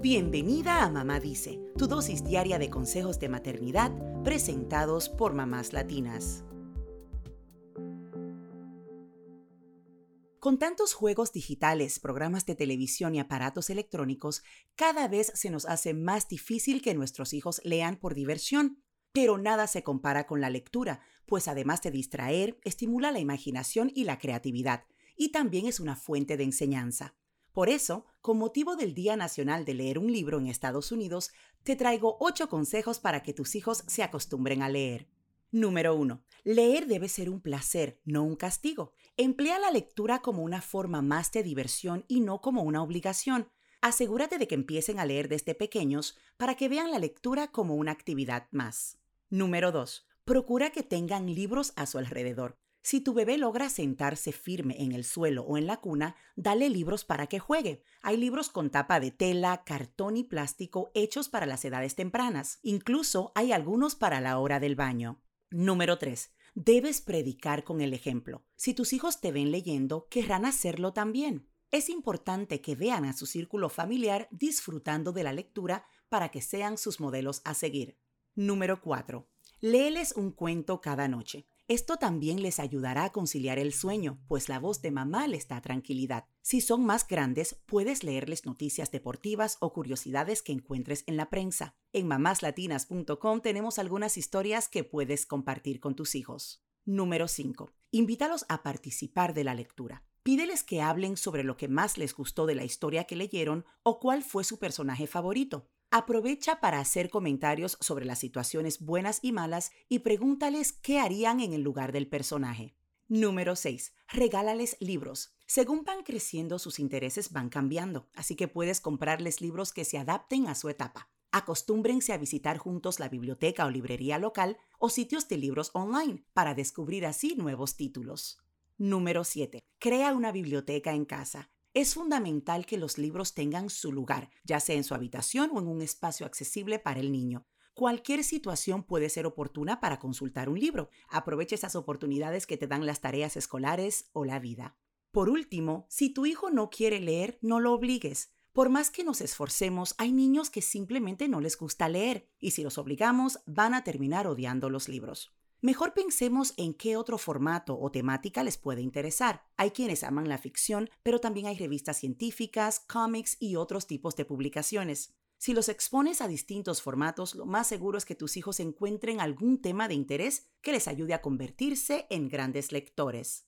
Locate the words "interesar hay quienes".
158.80-160.04